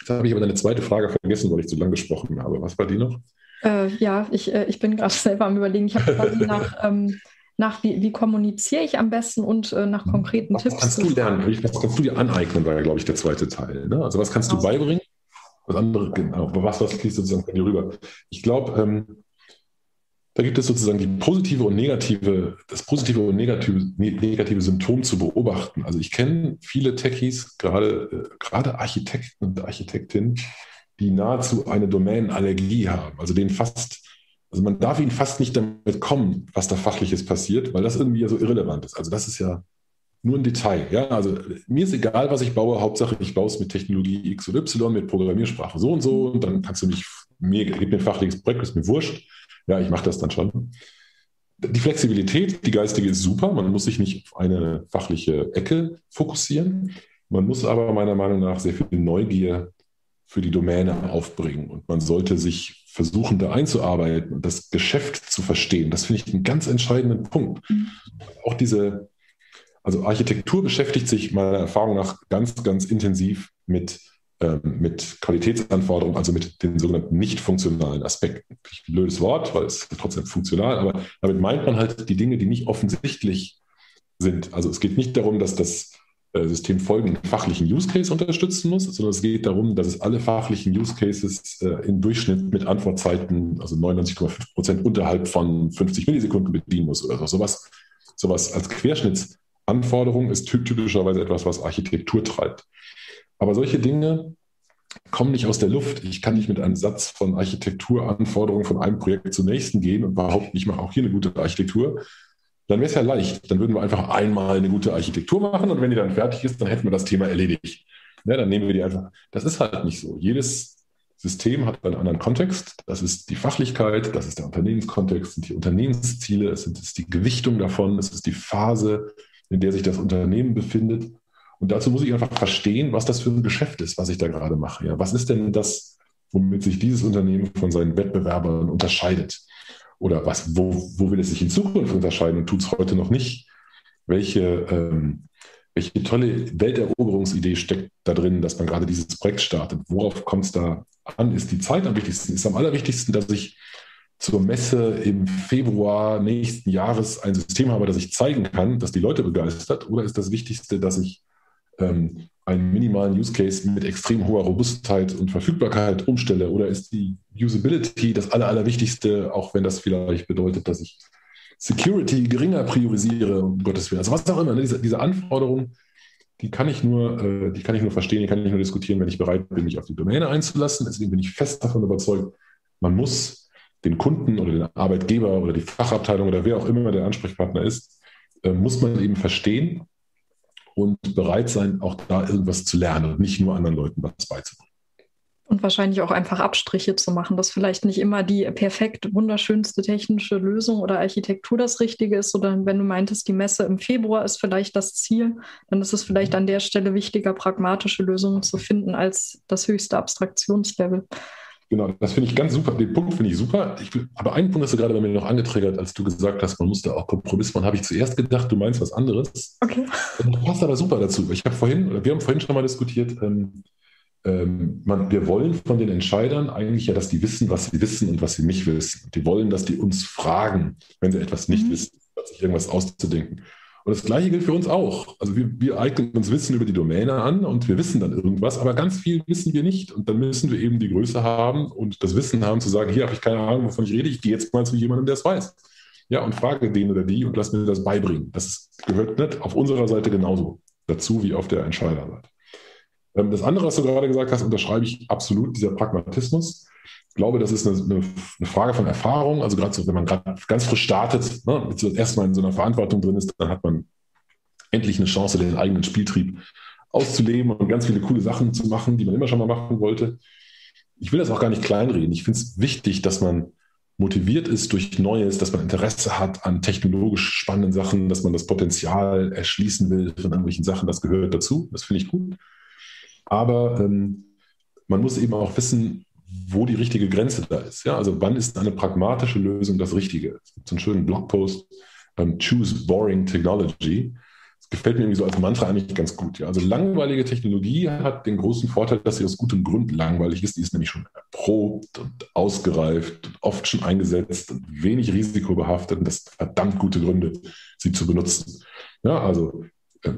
[0.00, 2.60] Jetzt habe ich aber deine zweite Frage vergessen, weil ich zu lange gesprochen habe.
[2.60, 3.18] Was war die noch?
[3.62, 5.86] Äh, ja, ich, äh, ich bin gerade selber am Überlegen.
[5.86, 7.18] Ich habe quasi nach, ähm,
[7.56, 10.74] nach wie, wie kommuniziere ich am besten und äh, nach konkreten was Tipps.
[10.76, 11.62] Was kannst du lernen?
[11.62, 13.86] Was kannst du dir aneignen, war ja, glaube ich, der zweite Teil.
[13.88, 14.02] Ne?
[14.02, 14.68] Also was kannst du genau.
[14.68, 15.00] beibringen?
[15.66, 17.90] Was andere, genau, was, was fließt sozusagen von dir rüber?
[18.28, 19.24] Ich glaube, ähm,
[20.34, 25.16] da gibt es sozusagen die positive und negative, das positive und negative, negative Symptom zu
[25.16, 25.84] beobachten.
[25.84, 30.34] Also ich kenne viele Techies, gerade, äh, gerade Architekten und Architektinnen,
[30.98, 33.18] die nahezu eine Domänenallergie haben.
[33.18, 34.03] Also denen fast,
[34.54, 38.20] also man darf ihnen fast nicht damit kommen, was da fachliches passiert, weil das irgendwie
[38.20, 38.96] ja so irrelevant ist.
[38.96, 39.64] Also das ist ja
[40.22, 40.86] nur ein Detail.
[40.90, 42.80] Ja, also mir ist egal, was ich baue.
[42.80, 46.28] Hauptsache, ich baue es mit Technologie X oder Y, mit Programmiersprache so und so.
[46.28, 47.04] Und dann kannst du mich,
[47.38, 49.28] mir, gib mir ein fachliches Projekt, ist mir wurscht
[49.66, 50.70] ja, ich mache das dann schon.
[51.58, 53.52] Die Flexibilität, die geistige ist super.
[53.52, 56.92] Man muss sich nicht auf eine fachliche Ecke fokussieren.
[57.28, 59.72] Man muss aber meiner Meinung nach sehr viel Neugier
[60.26, 61.70] für die Domäne aufbringen.
[61.70, 65.90] Und man sollte sich versuchen, da einzuarbeiten und das Geschäft zu verstehen.
[65.90, 67.68] Das finde ich einen ganz entscheidenden Punkt.
[67.68, 67.88] Mhm.
[68.44, 69.10] Auch diese,
[69.82, 74.00] also Architektur beschäftigt sich meiner Erfahrung nach ganz, ganz intensiv mit
[74.44, 78.54] ähm, mit Qualitätsanforderungen, also mit den sogenannten nicht funktionalen Aspekten.
[78.54, 82.46] Ein blödes Wort, weil es trotzdem funktional, aber damit meint man halt die Dinge, die
[82.46, 83.60] nicht offensichtlich
[84.18, 84.52] sind.
[84.52, 85.92] Also es geht nicht darum, dass das
[86.34, 90.18] äh, System folgenden fachlichen Use Case unterstützen muss, sondern es geht darum, dass es alle
[90.18, 96.52] fachlichen Use Cases äh, im Durchschnitt mit Antwortzeiten, also 99,5 Prozent unterhalb von 50 Millisekunden
[96.52, 97.26] bedienen muss oder so.
[97.26, 97.70] Sowas,
[98.16, 102.64] sowas als Querschnittsanforderung ist typischerweise etwas, was Architektur treibt.
[103.38, 104.34] Aber solche Dinge
[105.10, 106.02] kommen nicht aus der Luft.
[106.02, 110.14] Ich kann nicht mit einem Satz von Architekturanforderungen von einem Projekt zum nächsten gehen und
[110.14, 112.02] behaupten, ich mache auch hier eine gute Architektur.
[112.66, 113.50] Dann wäre es ja leicht.
[113.50, 116.60] Dann würden wir einfach einmal eine gute Architektur machen und wenn die dann fertig ist,
[116.60, 117.84] dann hätten wir das Thema erledigt.
[118.24, 119.10] Ja, dann nehmen wir die einfach.
[119.30, 120.16] Das ist halt nicht so.
[120.18, 120.76] Jedes
[121.16, 122.82] System hat einen anderen Kontext.
[122.86, 127.58] Das ist die Fachlichkeit, das ist der Unternehmenskontext, sind die Unternehmensziele, es ist die Gewichtung
[127.58, 129.14] davon, es ist die Phase,
[129.48, 131.12] in der sich das Unternehmen befindet.
[131.60, 134.28] Und dazu muss ich einfach verstehen, was das für ein Geschäft ist, was ich da
[134.28, 134.86] gerade mache.
[134.86, 135.98] Ja, was ist denn das,
[136.30, 139.40] womit sich dieses Unternehmen von seinen Wettbewerbern unterscheidet?
[140.04, 143.08] Oder was, wo, wo will es sich in Zukunft unterscheiden und tut es heute noch
[143.08, 143.48] nicht?
[144.06, 145.28] Welche, ähm,
[145.74, 149.80] welche tolle Welteroberungsidee steckt da drin, dass man gerade dieses Projekt startet?
[149.88, 150.84] Worauf kommt es da
[151.16, 151.34] an?
[151.34, 152.34] Ist die Zeit am wichtigsten?
[152.34, 153.56] Ist am allerwichtigsten, dass ich
[154.18, 159.00] zur Messe im Februar nächsten Jahres ein System habe, das ich zeigen kann, dass die
[159.00, 159.88] Leute begeistert?
[159.88, 161.22] Oder ist das Wichtigste, dass ich
[161.78, 166.50] ähm, einen minimalen Use Case mit extrem hoher Robustheit und Verfügbarkeit umstelle?
[166.50, 170.98] Oder ist die Usability das Aller, Allerwichtigste, auch wenn das vielleicht bedeutet, dass ich
[171.58, 174.00] Security geringer priorisiere, um Gottes Willen.
[174.00, 174.60] Also was auch immer, ne?
[174.60, 175.76] diese, diese Anforderungen,
[176.40, 179.00] die kann ich nur, äh, die kann ich nur verstehen, die kann ich nur diskutieren,
[179.00, 180.86] wenn ich bereit bin, mich auf die Domäne einzulassen.
[180.86, 182.36] Deswegen bin ich fest davon überzeugt,
[182.80, 183.48] man muss
[183.84, 187.98] den Kunden oder den Arbeitgeber oder die Fachabteilung oder wer auch immer der Ansprechpartner ist,
[188.42, 189.82] äh, muss man eben verstehen
[190.74, 194.70] und bereit sein, auch da irgendwas zu lernen und nicht nur anderen Leuten was beizubringen.
[195.46, 200.36] Und wahrscheinlich auch einfach Abstriche zu machen, dass vielleicht nicht immer die perfekt wunderschönste technische
[200.36, 204.40] Lösung oder Architektur das Richtige ist, sondern wenn du meintest, die Messe im Februar ist
[204.40, 205.36] vielleicht das Ziel,
[205.68, 209.98] dann ist es vielleicht an der Stelle wichtiger, pragmatische Lösungen zu finden als das höchste
[209.98, 211.06] Abstraktionslevel.
[211.74, 212.70] Genau, das finde ich ganz super.
[212.70, 213.74] Den Punkt finde ich super.
[213.82, 216.60] Ich, aber einen Punkt hast du gerade bei mir noch angetriggert, als du gesagt hast,
[216.60, 217.64] man muss da auch Kompromiss machen.
[217.64, 219.58] Habe ich zuerst gedacht, du meinst was anderes.
[219.60, 219.84] Okay.
[220.18, 221.28] Das passt aber super dazu.
[221.32, 223.64] Ich habe vorhin, wir haben vorhin schon mal diskutiert, ähm,
[224.24, 228.08] ähm, man, wir wollen von den Entscheidern eigentlich ja, dass die wissen, was sie wissen
[228.08, 229.10] und was sie nicht wissen.
[229.12, 231.72] Die wollen, dass die uns fragen, wenn sie etwas nicht mhm.
[231.72, 233.42] wissen, sich irgendwas auszudenken.
[233.84, 235.16] Und das Gleiche gilt für uns auch.
[235.20, 238.58] Also wir, wir, eignen uns Wissen über die Domäne an und wir wissen dann irgendwas,
[238.58, 239.92] aber ganz viel wissen wir nicht.
[239.92, 243.02] Und dann müssen wir eben die Größe haben und das Wissen haben zu sagen, hier
[243.02, 245.24] habe ich keine Ahnung, wovon ich rede, ich gehe jetzt mal zu jemandem, der es
[245.24, 245.54] weiß.
[246.08, 248.32] Ja, und frage den oder die und lass mir das beibringen.
[248.32, 252.28] Das gehört nicht auf unserer Seite genauso dazu wie auf der Entscheiderseite.
[253.14, 256.66] Ähm, das andere, was du gerade gesagt hast, unterschreibe ich absolut, dieser Pragmatismus.
[257.14, 259.44] Ich glaube, das ist eine, eine Frage von Erfahrung.
[259.44, 263.00] Also gerade so, wenn man gerade ganz frisch startet, ne, erstmal in so einer Verantwortung
[263.00, 263.86] drin ist, dann hat man
[264.72, 266.40] endlich eine Chance, den eigenen Spieltrieb
[266.90, 270.18] auszuleben und ganz viele coole Sachen zu machen, die man immer schon mal machen wollte.
[270.98, 272.10] Ich will das auch gar nicht kleinreden.
[272.10, 273.52] Ich finde es wichtig, dass man
[273.96, 278.48] motiviert ist durch Neues, dass man Interesse hat an technologisch spannenden Sachen, dass man das
[278.48, 280.88] Potenzial erschließen will von irgendwelchen Sachen.
[280.88, 281.68] Das gehört dazu.
[281.70, 282.36] Das finde ich gut.
[283.24, 284.24] Aber ähm,
[284.88, 286.04] man muss eben auch wissen,
[286.48, 287.84] wo die richtige Grenze da ist.
[287.84, 287.96] Ja?
[287.96, 290.40] Also wann ist eine pragmatische Lösung das Richtige?
[290.42, 291.66] Es gibt so einen schönen Blogpost,
[292.16, 294.14] ähm, Choose Boring Technology.
[294.60, 296.38] Das gefällt mir irgendwie so als Mantra eigentlich ganz gut.
[296.38, 296.46] Ja?
[296.46, 300.56] Also langweilige Technologie hat den großen Vorteil, dass sie aus gutem Grund langweilig ist.
[300.56, 306.06] Die ist nämlich schon erprobt und ausgereift, und oft schon eingesetzt und wenig risikobehaftet und
[306.06, 307.32] das verdammt gute Gründe,
[307.78, 308.62] sie zu benutzen.
[309.02, 309.64] Ja, also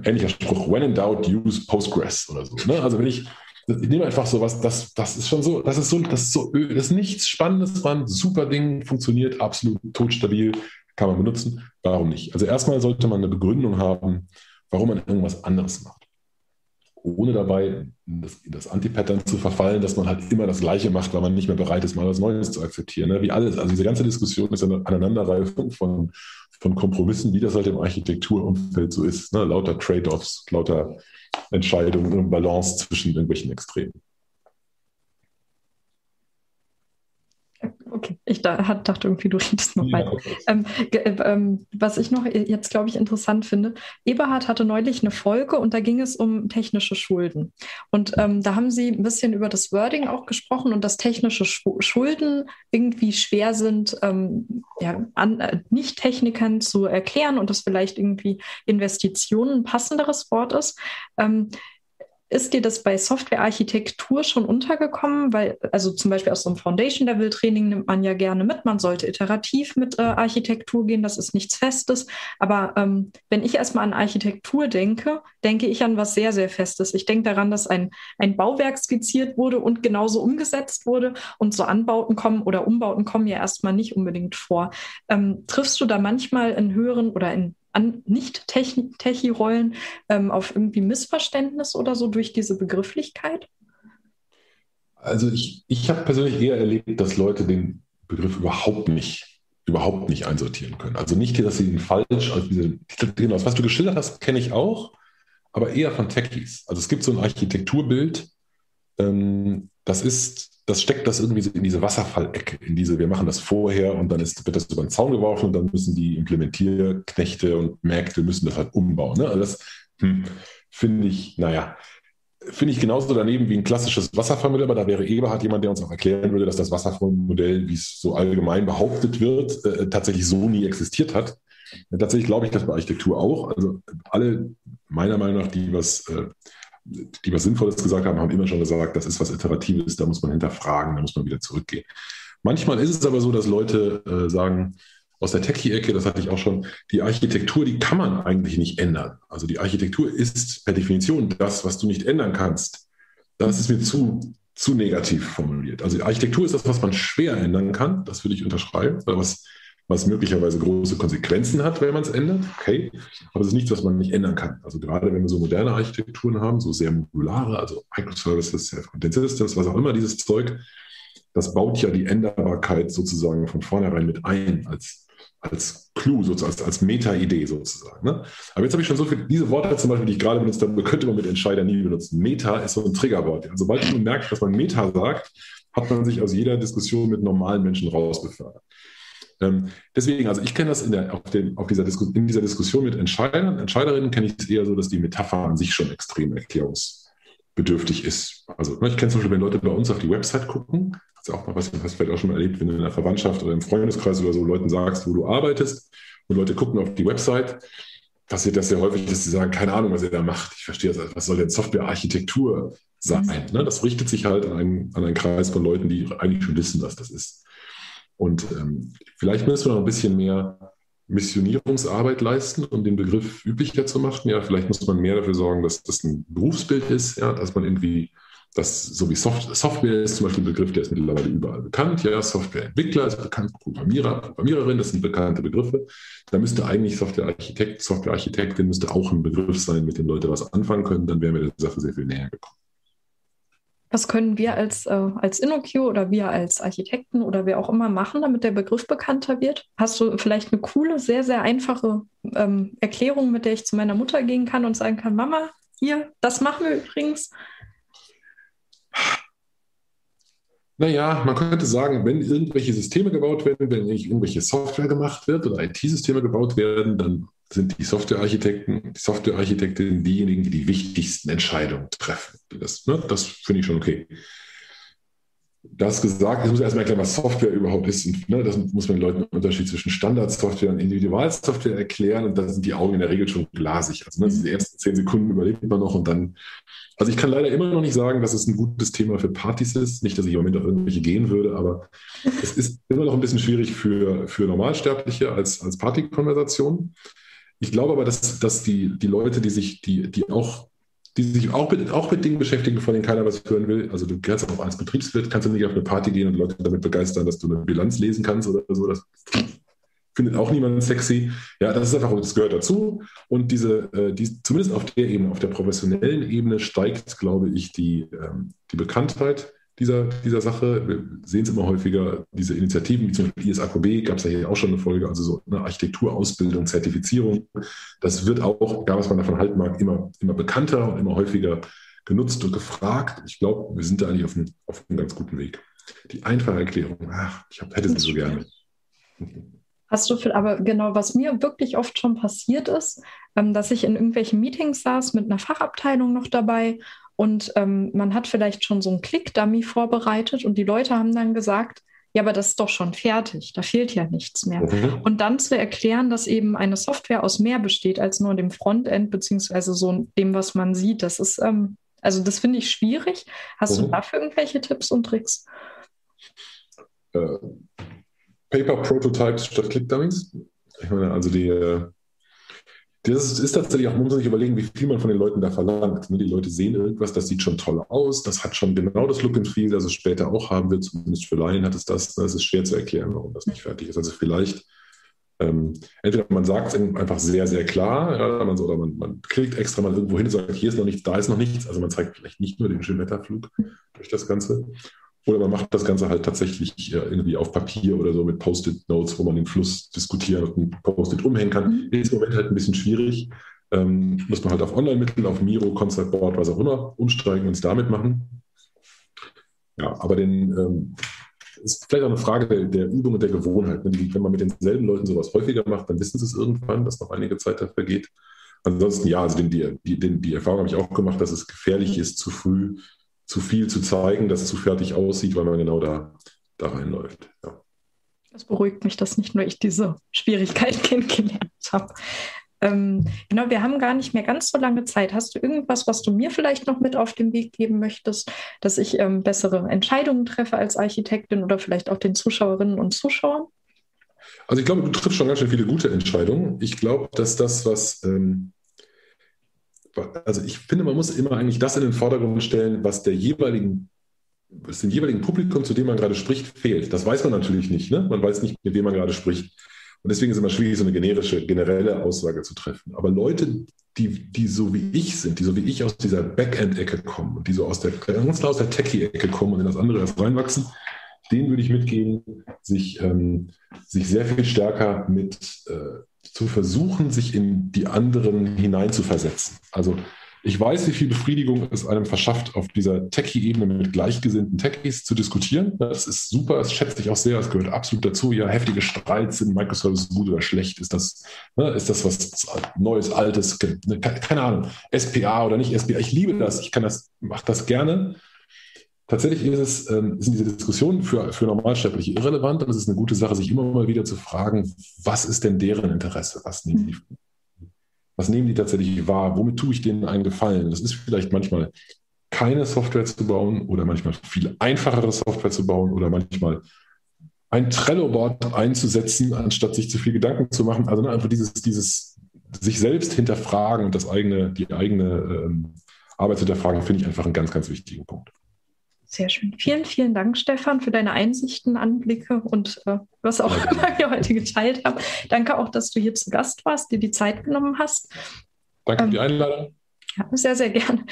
[0.04, 2.56] ähnlicher Spruch, when in doubt, use Postgres oder so.
[2.66, 2.82] Ne?
[2.82, 3.26] Also wenn ich,
[3.66, 6.32] ich nehme einfach so was, das, das ist schon so, das ist so, das ist
[6.32, 10.52] so, das ist nichts Spannendes dran, super Ding, funktioniert absolut totstabil,
[10.94, 11.62] kann man benutzen.
[11.82, 12.32] Warum nicht?
[12.32, 14.28] Also erstmal sollte man eine Begründung haben,
[14.70, 16.02] warum man irgendwas anderes macht.
[17.02, 21.20] Ohne dabei das, das Anti-Pattern zu verfallen, dass man halt immer das Gleiche macht, weil
[21.20, 23.10] man nicht mehr bereit ist, mal was Neues zu akzeptieren.
[23.10, 23.22] Ne?
[23.22, 23.58] Wie alles.
[23.58, 26.10] Also diese ganze Diskussion ist eine Aneinanderreifung von
[26.60, 29.32] von Kompromissen, wie das halt im Architekturumfeld so ist.
[29.32, 29.44] Ne?
[29.44, 30.96] Lauter Trade-offs, lauter
[31.50, 33.92] Entscheidungen und Balance zwischen irgendwelchen Extremen.
[37.90, 40.12] Okay, ich da, dachte irgendwie, du redest noch ja, weiter.
[40.46, 43.74] Ähm, äh, ähm, was ich noch jetzt, glaube ich, interessant finde,
[44.04, 47.52] Eberhard hatte neulich eine Folge und da ging es um technische Schulden.
[47.90, 51.44] Und ähm, da haben sie ein bisschen über das Wording auch gesprochen und dass technische
[51.44, 58.40] Schulden irgendwie schwer sind, ähm, ja, an, äh, Nicht-Technikern zu erklären und dass vielleicht irgendwie
[58.66, 60.78] Investitionen ein passenderes Wort ist.
[62.28, 65.32] Ist dir das bei Softwarearchitektur schon untergekommen?
[65.32, 68.64] Weil, also zum Beispiel aus so einem Foundation-Level-Training nimmt man ja gerne mit.
[68.64, 72.08] Man sollte iterativ mit äh, Architektur gehen, das ist nichts Festes.
[72.40, 76.94] Aber ähm, wenn ich erstmal an Architektur denke, denke ich an was sehr, sehr Festes.
[76.94, 81.14] Ich denke daran, dass ein, ein Bauwerk skizziert wurde und genauso umgesetzt wurde.
[81.38, 84.70] Und so Anbauten kommen oder Umbauten kommen ja erstmal nicht unbedingt vor.
[85.08, 89.74] Ähm, triffst du da manchmal in höheren oder in an Nicht-Techie-Rollen
[90.08, 93.48] ähm, auf irgendwie Missverständnis oder so durch diese Begrifflichkeit?
[94.94, 100.26] Also ich, ich habe persönlich eher erlebt, dass Leute den Begriff überhaupt nicht, überhaupt nicht
[100.26, 100.96] einsortieren können.
[100.96, 102.78] Also nicht, dass sie ihn falsch, also diese,
[103.14, 104.94] genau, was du geschildert hast, kenne ich auch,
[105.52, 106.64] aber eher von Techies.
[106.66, 108.26] Also es gibt so ein Architekturbild,
[108.98, 113.38] ähm, das ist das steckt das irgendwie in diese Wasserfallecke, in diese, wir machen das
[113.38, 117.56] vorher und dann ist, wird das über den Zaun geworfen und dann müssen die Implementierknechte
[117.56, 119.16] und Märkte müssen das halt umbauen.
[119.16, 119.26] Ne?
[119.26, 119.58] Also das
[120.00, 120.24] hm,
[120.68, 121.76] finde ich, naja,
[122.40, 125.82] finde ich genauso daneben wie ein klassisches Wasserfallmodell, aber da wäre Eberhard jemand, der uns
[125.82, 130.48] auch erklären würde, dass das Wasserfallmodell, wie es so allgemein behauptet wird, äh, tatsächlich so
[130.48, 131.38] nie existiert hat.
[131.96, 133.52] Tatsächlich glaube ich das bei Architektur auch.
[133.56, 133.80] Also
[134.10, 134.50] alle
[134.88, 136.26] meiner Meinung nach, die was äh,
[136.86, 140.22] die was Sinnvolles gesagt haben, haben immer schon gesagt, das ist was Iteratives, da muss
[140.22, 141.84] man hinterfragen, da muss man wieder zurückgehen.
[142.42, 144.76] Manchmal ist es aber so, dass Leute äh, sagen,
[145.18, 148.78] aus der Techie-Ecke, das hatte ich auch schon, die Architektur, die kann man eigentlich nicht
[148.78, 149.18] ändern.
[149.28, 152.88] Also die Architektur ist per Definition das, was du nicht ändern kannst.
[153.38, 155.82] Das ist mir zu, zu negativ formuliert.
[155.82, 159.18] Also die Architektur ist das, was man schwer ändern kann, das würde ich unterschreiben, oder
[159.18, 159.44] was
[159.88, 162.40] was möglicherweise große Konsequenzen hat, wenn man es ändert.
[162.60, 162.90] Okay,
[163.32, 164.60] aber es ist nichts, was man nicht ändern kann.
[164.62, 169.56] Also gerade wenn wir so moderne Architekturen haben, so sehr modulare, also Microservices, Self-Contained Systems,
[169.56, 170.58] was auch immer dieses Zeug,
[171.34, 175.06] das baut ja die Änderbarkeit sozusagen von vornherein mit ein als,
[175.40, 178.04] als Clou, sozusagen, als, als Meta-Idee sozusagen.
[178.04, 178.24] Ne?
[178.54, 180.62] Aber jetzt habe ich schon so viele, diese Worte zum Beispiel, die ich gerade benutzt
[180.62, 182.18] habe, könnte man mit Entscheider nie benutzen.
[182.18, 183.44] Meta ist so ein Triggerwort.
[183.44, 185.30] Also sobald man merkt, dass man Meta sagt,
[185.74, 188.62] hat man sich aus jeder Diskussion mit normalen Menschen rausbefördert.
[189.40, 192.84] Ähm, deswegen, also ich kenne das in, der, auf dem, auf dieser in dieser Diskussion
[192.84, 196.36] mit Entscheidern, Entscheiderinnen kenne ich es eher so, dass die Metapher an sich schon extrem
[196.36, 198.46] erklärungsbedürftig ist.
[198.56, 201.28] Also ne, ich kenne zum Beispiel, wenn Leute bei uns auf die Website gucken, hast
[201.28, 202.90] du auch mal was, hast du vielleicht auch schon mal erlebt, wenn du in der
[202.90, 205.92] Verwandtschaft oder im Freundeskreis oder so Leuten sagst, wo du arbeitest
[206.28, 207.58] und Leute gucken auf die Website,
[208.28, 210.54] passiert das sehr häufig, dass sie sagen, keine Ahnung, was ihr da macht.
[210.56, 213.24] Ich verstehe das, was soll denn Softwarearchitektur sein?
[213.24, 213.58] Mhm.
[213.58, 213.64] Ne?
[213.64, 216.82] Das richtet sich halt an einen, an einen Kreis von Leuten, die eigentlich schon wissen,
[216.82, 217.44] was das ist.
[218.16, 220.58] Und ähm, vielleicht müssen wir noch ein bisschen mehr
[221.08, 224.28] Missionierungsarbeit leisten, um den Begriff üblicher zu machen.
[224.28, 227.64] Ja, vielleicht muss man mehr dafür sorgen, dass das ein Berufsbild ist, ja, dass man
[227.64, 228.10] irgendwie,
[228.54, 232.02] das so wie Soft Software ist zum Beispiel ein Begriff, der ist mittlerweile überall bekannt.
[232.02, 235.86] Ja, Softwareentwickler ist bekannt, Programmierer, Programmiererin, das sind bekannte Begriffe.
[236.30, 240.84] Da müsste eigentlich Softwarearchitekt, Softwarearchitektin müsste auch ein Begriff sein, mit dem Leute was anfangen
[240.84, 241.06] können.
[241.06, 242.56] Dann wären wir der Sache sehr viel näher gekommen.
[243.96, 247.88] Was können wir als, äh, als InnoQ oder wir als Architekten oder wer auch immer
[247.88, 249.64] machen, damit der Begriff bekannter wird?
[249.78, 252.02] Hast du vielleicht eine coole, sehr, sehr einfache
[252.34, 255.48] ähm, Erklärung, mit der ich zu meiner Mutter gehen kann und sagen kann, Mama,
[255.80, 257.30] hier, das machen wir übrigens?
[260.76, 265.64] Naja, man könnte sagen, wenn irgendwelche Systeme gebaut werden, wenn irgendwelche Software gemacht wird oder
[265.64, 272.38] IT-Systeme gebaut werden, dann sind die Softwarearchitekten, die Softwarearchitektinnen diejenigen, die die wichtigsten Entscheidungen treffen.
[272.48, 274.06] Das, ne, das finde ich schon okay.
[275.62, 278.06] Das gesagt, ich muss erstmal erklären, was Software überhaupt ist.
[278.06, 282.24] Und, ne, das muss man den Leuten den Unterschied zwischen Standardsoftware und Individualsoftware erklären.
[282.24, 284.04] Und da sind die Augen in der Regel schon glasig.
[284.06, 286.36] Also ne, die ersten zehn Sekunden überlebt man noch und dann.
[286.98, 289.76] Also ich kann leider immer noch nicht sagen, dass es ein gutes Thema für Partys
[289.76, 290.02] ist.
[290.02, 291.90] Nicht, dass ich im Moment auf irgendwelche gehen würde, aber
[292.42, 296.94] es ist immer noch ein bisschen schwierig für, für Normalsterbliche als, als Partykonversation.
[297.58, 300.68] Ich glaube aber, dass, dass die, die Leute, die sich, die, die auch,
[301.16, 304.04] die sich auch mit, auch mit Dingen beschäftigen, von denen keiner was hören will, also
[304.04, 306.82] du kannst auch als Betriebswirt, kannst du nicht auf eine Party gehen und Leute damit
[306.82, 308.86] begeistern, dass du eine Bilanz lesen kannst oder so.
[308.86, 309.06] Das
[310.14, 311.30] findet auch niemand sexy.
[311.60, 313.02] Ja, das ist einfach, das gehört dazu.
[313.28, 317.72] Und diese, äh, die, zumindest auf der Ebene, auf der professionellen Ebene steigt, glaube ich,
[317.72, 320.86] die, ähm, die Bekanntheit dieser, dieser Sache.
[320.88, 324.48] Wir sehen es immer häufiger, diese Initiativen, wie zum Beispiel ISAKB, gab es ja hier
[324.48, 327.48] auch schon eine Folge, also so eine Architekturausbildung, Zertifizierung.
[328.00, 331.60] Das wird auch, egal was man davon halten mag, immer, immer bekannter und immer häufiger
[332.04, 333.22] genutzt und gefragt.
[333.26, 335.60] Ich glaube, wir sind da eigentlich auf einem, auf einem ganz guten Weg.
[336.10, 338.46] Die einfache Erklärung, ach, ich hab, hätte sie so gerne.
[339.88, 343.02] Hast du, aber genau, was mir wirklich oft schon passiert ist,
[343.36, 346.78] ähm, dass ich in irgendwelchen Meetings saß mit einer Fachabteilung noch dabei
[347.16, 351.34] und ähm, man hat vielleicht schon so einen Klick-Dummy vorbereitet und die Leute haben dann
[351.34, 354.60] gesagt, ja, aber das ist doch schon fertig, da fehlt ja nichts mehr.
[354.60, 355.02] Mhm.
[355.02, 359.10] Und dann zu erklären, dass eben eine Software aus mehr besteht als nur dem Frontend,
[359.10, 363.26] beziehungsweise so dem, was man sieht, das ist, ähm, also das finde ich schwierig.
[363.58, 363.84] Hast mhm.
[363.84, 365.44] du dafür irgendwelche Tipps und Tricks?
[367.12, 367.38] Äh,
[368.48, 370.34] Paper Prototypes statt Click-Dummies?
[370.82, 371.86] Ich meine, also die, äh,
[373.14, 375.50] das ist tatsächlich auch, man muss sich überlegen, wie viel man von den Leuten da
[375.50, 376.10] verlangt.
[376.10, 379.22] Ne, die Leute sehen irgendwas, das sieht schon toll aus, das hat schon genau das
[379.22, 382.14] Look and Feel, das es später auch haben wird, zumindest für Laien hat es das.
[382.14, 383.96] Das ist schwer zu erklären, warum das nicht fertig ist.
[383.96, 384.64] Also vielleicht,
[385.38, 389.20] ähm, entweder man sagt es einfach sehr, sehr klar, ja, man, so, oder man, man,
[389.22, 391.68] klickt extra mal irgendwo hin und sagt, hier ist noch nichts, da ist noch nichts.
[391.68, 393.50] Also man zeigt vielleicht nicht nur den Schönwetterflug
[393.94, 394.66] durch das Ganze.
[395.26, 399.24] Oder man macht das Ganze halt tatsächlich irgendwie auf Papier oder so mit Post-it-Notes, wo
[399.24, 401.88] man den Fluss diskutieren und Post-it umhängen kann.
[401.90, 401.98] Mhm.
[401.98, 403.28] Ist im Moment halt ein bisschen schwierig.
[403.72, 407.54] Ähm, muss man halt auf Online-Mittel, auf Miro, Concert Board, was auch immer, umsteigen und
[407.54, 408.42] es damit machen.
[409.76, 410.96] Ja, aber den ähm,
[411.62, 413.80] ist vielleicht auch eine Frage der, der Übung und der Gewohnheit.
[413.82, 417.10] Wenn man mit denselben Leuten sowas häufiger macht, dann wissen sie es irgendwann, dass noch
[417.10, 418.08] einige Zeit dafür geht.
[418.62, 421.98] Ansonsten ja, also den, die, den, die Erfahrung habe ich auch gemacht, dass es gefährlich
[421.98, 422.76] ist, zu früh
[423.26, 426.14] zu viel zu zeigen, dass es zu fertig aussieht, weil man genau da,
[426.56, 427.28] da reinläuft.
[427.44, 427.60] Ja.
[428.30, 431.92] Das beruhigt mich, dass nicht nur ich diese Schwierigkeit kennengelernt habe.
[432.62, 435.12] Ähm, genau, wir haben gar nicht mehr ganz so lange Zeit.
[435.12, 438.78] Hast du irgendwas, was du mir vielleicht noch mit auf den Weg geben möchtest, dass
[438.78, 443.46] ich ähm, bessere Entscheidungen treffe als Architektin oder vielleicht auch den Zuschauerinnen und Zuschauern?
[444.48, 446.58] Also ich glaube, du triffst schon ganz schön viele gute Entscheidungen.
[446.60, 448.52] Ich glaube, dass das, was ähm,
[450.24, 453.88] also ich finde, man muss immer eigentlich das in den Vordergrund stellen, was der jeweiligen,
[454.48, 456.92] was dem jeweiligen Publikum, zu dem man gerade spricht, fehlt.
[456.92, 457.90] Das weiß man natürlich nicht.
[457.90, 458.06] Ne?
[458.08, 459.52] Man weiß nicht, mit wem man gerade spricht.
[460.02, 462.94] Und deswegen ist es immer schwierig, so eine generische, generelle Aussage zu treffen.
[462.94, 467.02] Aber Leute, die, die so wie ich sind, die so wie ich aus dieser Backend-Ecke
[467.02, 469.98] kommen und die so aus der, ganz aus der Techie-Ecke kommen und in das andere
[470.00, 470.66] erst reinwachsen,
[471.32, 472.22] denen würde ich mitgehen,
[472.62, 473.48] sich, ähm,
[473.84, 479.58] sich sehr viel stärker mit äh, zu versuchen, sich in die anderen hineinzuversetzen.
[479.72, 479.96] Also
[480.46, 485.16] ich weiß, wie viel Befriedigung es einem verschafft, auf dieser Techie-Ebene mit gleichgesinnten Techies zu
[485.16, 485.72] diskutieren.
[485.80, 488.30] Das ist super, das schätze ich auch sehr, es gehört absolut dazu.
[488.30, 490.78] Ja, heftige Streits sind Microservices gut oder schlecht?
[490.78, 491.24] Ist das,
[491.56, 492.46] ne, ist das was
[492.78, 493.58] Neues, Altes?
[493.86, 495.98] Ne, keine Ahnung, SPA oder nicht SPA.
[495.98, 498.14] Ich liebe das, ich kann das, mache das gerne.
[499.08, 502.96] Tatsächlich ist es, ähm, sind diese Diskussionen für, für Normalsterbliche irrelevant und es ist eine
[502.96, 506.40] gute Sache, sich immer mal wieder zu fragen, was ist denn deren Interesse?
[506.44, 506.96] Was nehmen die
[508.16, 509.36] was nehmen die tatsächlich wahr?
[509.36, 510.70] Womit tue ich denen einen Gefallen?
[510.70, 511.70] Das ist vielleicht manchmal
[512.30, 516.62] keine Software zu bauen oder manchmal viel einfachere Software zu bauen oder manchmal
[517.50, 520.88] ein Trello-Board einzusetzen, anstatt sich zu viel Gedanken zu machen.
[520.88, 522.16] Also ne, einfach dieses, dieses
[522.60, 525.74] sich selbst hinterfragen und das eigene, die eigene ähm,
[526.16, 528.32] Arbeit zu hinterfragen, finde ich einfach einen ganz, ganz wichtigen Punkt.
[529.08, 529.54] Sehr schön.
[529.58, 534.34] Vielen, vielen Dank, Stefan, für deine Einsichten, Anblicke und äh, was auch immer wir heute
[534.34, 534.98] geteilt haben.
[535.28, 538.12] Danke auch, dass du hier zu Gast warst, dir die Zeit genommen hast.
[538.84, 539.74] Danke für die ähm, Einladung.
[540.16, 541.04] Ja, sehr, sehr gerne.